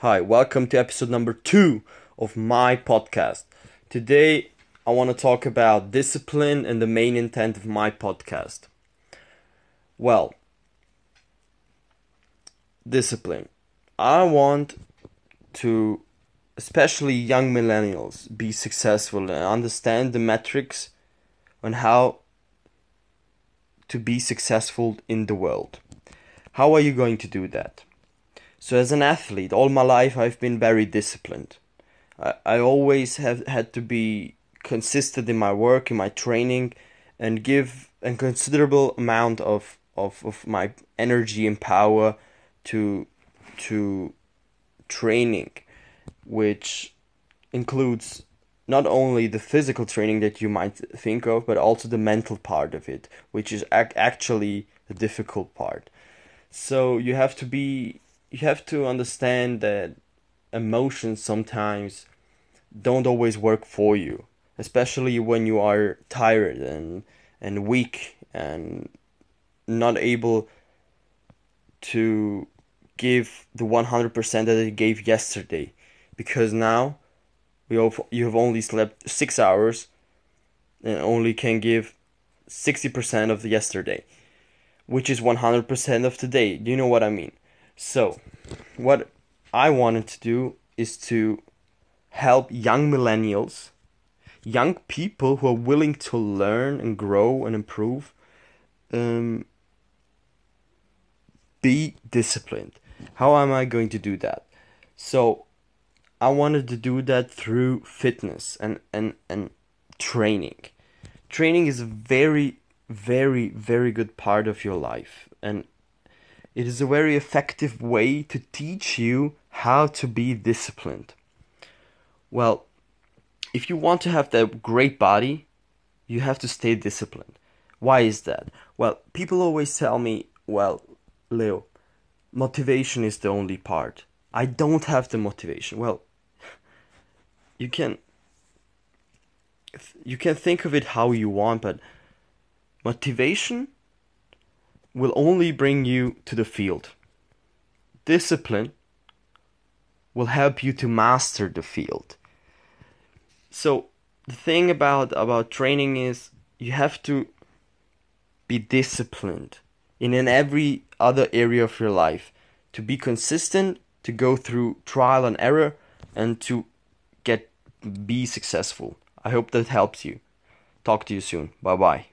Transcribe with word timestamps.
Hi, 0.00 0.20
welcome 0.20 0.66
to 0.66 0.78
episode 0.78 1.08
number 1.08 1.32
two 1.32 1.80
of 2.18 2.36
my 2.36 2.76
podcast. 2.76 3.44
Today, 3.88 4.50
I 4.86 4.90
want 4.90 5.08
to 5.08 5.16
talk 5.16 5.46
about 5.46 5.90
discipline 5.90 6.66
and 6.66 6.82
the 6.82 6.86
main 6.86 7.16
intent 7.16 7.56
of 7.56 7.64
my 7.64 7.90
podcast. 7.90 8.68
Well, 9.96 10.34
discipline. 12.86 13.48
I 13.98 14.24
want 14.24 14.78
to, 15.54 16.02
especially 16.58 17.14
young 17.14 17.54
millennials, 17.54 18.28
be 18.36 18.52
successful 18.52 19.20
and 19.20 19.30
understand 19.30 20.12
the 20.12 20.18
metrics 20.18 20.90
on 21.62 21.72
how 21.72 22.18
to 23.88 23.98
be 23.98 24.18
successful 24.18 24.98
in 25.08 25.24
the 25.24 25.34
world. 25.34 25.78
How 26.52 26.74
are 26.74 26.80
you 26.80 26.92
going 26.92 27.16
to 27.16 27.26
do 27.26 27.48
that? 27.48 27.85
So, 28.68 28.76
as 28.78 28.90
an 28.90 29.00
athlete, 29.00 29.52
all 29.52 29.68
my 29.68 29.82
life 29.82 30.18
I've 30.18 30.40
been 30.40 30.58
very 30.58 30.84
disciplined. 30.84 31.56
I, 32.18 32.34
I 32.44 32.58
always 32.58 33.18
have 33.18 33.46
had 33.46 33.72
to 33.74 33.80
be 33.80 34.34
consistent 34.64 35.28
in 35.28 35.38
my 35.38 35.52
work, 35.52 35.92
in 35.92 35.96
my 35.96 36.08
training, 36.08 36.72
and 37.16 37.44
give 37.44 37.92
a 38.02 38.12
considerable 38.14 38.92
amount 38.98 39.40
of, 39.40 39.78
of, 39.96 40.20
of 40.26 40.44
my 40.48 40.72
energy 40.98 41.46
and 41.46 41.60
power 41.60 42.16
to 42.64 43.06
to 43.68 44.12
training, 44.88 45.52
which 46.24 46.92
includes 47.52 48.24
not 48.66 48.84
only 48.84 49.28
the 49.28 49.38
physical 49.38 49.86
training 49.86 50.18
that 50.18 50.40
you 50.40 50.48
might 50.48 50.76
think 50.98 51.24
of, 51.24 51.46
but 51.46 51.56
also 51.56 51.86
the 51.86 51.98
mental 52.12 52.36
part 52.36 52.74
of 52.74 52.88
it, 52.88 53.08
which 53.30 53.52
is 53.52 53.64
ac- 53.70 53.94
actually 53.94 54.66
the 54.88 54.94
difficult 54.94 55.54
part. 55.54 55.88
So 56.50 56.98
you 56.98 57.14
have 57.14 57.36
to 57.36 57.46
be 57.46 58.00
you 58.36 58.46
have 58.46 58.66
to 58.66 58.86
understand 58.86 59.62
that 59.62 59.96
emotions 60.52 61.22
sometimes 61.22 62.04
don't 62.88 63.06
always 63.06 63.38
work 63.38 63.64
for 63.64 63.96
you, 63.96 64.26
especially 64.58 65.18
when 65.18 65.46
you 65.46 65.58
are 65.58 65.98
tired 66.10 66.58
and 66.58 67.02
and 67.40 67.66
weak 67.66 68.16
and 68.34 68.90
not 69.66 69.96
able 69.96 70.48
to 71.80 72.46
give 72.96 73.46
the 73.54 73.64
100% 73.64 74.44
that 74.46 74.64
you 74.64 74.70
gave 74.70 75.06
yesterday. 75.06 75.72
Because 76.16 76.52
now 76.52 76.96
you 77.68 77.78
have, 77.78 78.00
you 78.10 78.24
have 78.24 78.34
only 78.34 78.60
slept 78.60 79.08
6 79.08 79.38
hours 79.38 79.88
and 80.82 80.98
only 80.98 81.32
can 81.34 81.60
give 81.60 81.94
60% 82.48 83.30
of 83.30 83.44
yesterday 83.44 84.04
which 84.86 85.10
is 85.10 85.20
100% 85.20 86.04
of 86.04 86.16
today. 86.16 86.56
Do 86.56 86.70
you 86.70 86.76
know 86.76 86.86
what 86.86 87.02
i 87.02 87.10
mean 87.10 87.32
so, 87.76 88.18
what 88.78 89.10
I 89.52 89.68
wanted 89.68 90.06
to 90.08 90.20
do 90.20 90.56
is 90.78 90.96
to 91.08 91.42
help 92.08 92.48
young 92.50 92.90
millennials, 92.90 93.70
young 94.44 94.74
people 94.88 95.36
who 95.36 95.48
are 95.48 95.52
willing 95.52 95.94
to 95.94 96.16
learn 96.16 96.80
and 96.80 96.96
grow 96.96 97.44
and 97.44 97.54
improve, 97.54 98.14
um, 98.92 99.44
be 101.60 101.96
disciplined. 102.10 102.80
How 103.14 103.36
am 103.36 103.52
I 103.52 103.66
going 103.66 103.90
to 103.90 103.98
do 103.98 104.16
that? 104.18 104.46
So, 104.96 105.44
I 106.18 106.30
wanted 106.30 106.66
to 106.68 106.78
do 106.78 107.02
that 107.02 107.30
through 107.30 107.80
fitness 107.80 108.56
and, 108.56 108.80
and, 108.90 109.14
and 109.28 109.50
training. 109.98 110.56
Training 111.28 111.66
is 111.66 111.80
a 111.80 111.84
very, 111.84 112.60
very, 112.88 113.50
very 113.50 113.92
good 113.92 114.16
part 114.16 114.48
of 114.48 114.64
your 114.64 114.76
life. 114.76 115.28
And 115.42 115.64
it 116.56 116.66
is 116.66 116.80
a 116.80 116.86
very 116.86 117.14
effective 117.14 117.82
way 117.82 118.22
to 118.22 118.38
teach 118.50 118.98
you 118.98 119.34
how 119.50 119.86
to 119.86 120.08
be 120.08 120.32
disciplined. 120.32 121.12
Well, 122.30 122.64
if 123.52 123.68
you 123.68 123.76
want 123.76 124.00
to 124.02 124.10
have 124.10 124.30
that 124.30 124.62
great 124.62 124.98
body, 124.98 125.46
you 126.06 126.20
have 126.20 126.38
to 126.38 126.48
stay 126.48 126.74
disciplined. 126.74 127.38
Why 127.78 128.00
is 128.00 128.22
that? 128.22 128.48
Well, 128.78 129.00
people 129.12 129.42
always 129.42 129.76
tell 129.76 129.98
me, 129.98 130.28
well, 130.46 130.82
Leo, 131.28 131.66
motivation 132.32 133.04
is 133.04 133.18
the 133.18 133.28
only 133.28 133.58
part. 133.58 134.06
I 134.32 134.46
don't 134.46 134.84
have 134.84 135.10
the 135.10 135.18
motivation. 135.18 135.78
Well, 135.78 136.00
you 137.58 137.68
can 137.68 137.98
you 140.04 140.16
can 140.16 140.34
think 140.34 140.64
of 140.64 140.74
it 140.74 140.84
how 140.96 141.12
you 141.12 141.28
want, 141.28 141.60
but 141.60 141.80
motivation 142.82 143.68
will 144.96 145.12
only 145.14 145.52
bring 145.52 145.84
you 145.84 146.16
to 146.24 146.34
the 146.34 146.44
field. 146.44 146.88
Discipline 148.06 148.72
will 150.14 150.26
help 150.26 150.62
you 150.62 150.72
to 150.72 150.88
master 150.88 151.48
the 151.48 151.62
field. 151.62 152.16
So 153.50 153.86
the 154.26 154.34
thing 154.34 154.70
about 154.70 155.12
about 155.14 155.50
training 155.50 155.98
is 155.98 156.30
you 156.58 156.72
have 156.72 157.02
to 157.02 157.28
be 158.48 158.58
disciplined 158.58 159.58
in, 160.00 160.14
in 160.14 160.28
every 160.28 160.84
other 160.98 161.28
area 161.32 161.64
of 161.64 161.78
your 161.78 161.90
life 161.90 162.32
to 162.72 162.80
be 162.80 162.96
consistent, 162.96 163.78
to 164.02 164.12
go 164.12 164.36
through 164.36 164.76
trial 164.86 165.26
and 165.26 165.36
error 165.38 165.74
and 166.14 166.40
to 166.40 166.64
get 167.24 167.50
be 168.06 168.24
successful. 168.24 168.96
I 169.22 169.30
hope 169.30 169.50
that 169.50 169.68
helps 169.68 170.04
you. 170.04 170.20
Talk 170.84 171.04
to 171.06 171.14
you 171.14 171.20
soon. 171.20 171.50
Bye 171.62 171.76
bye. 171.76 172.06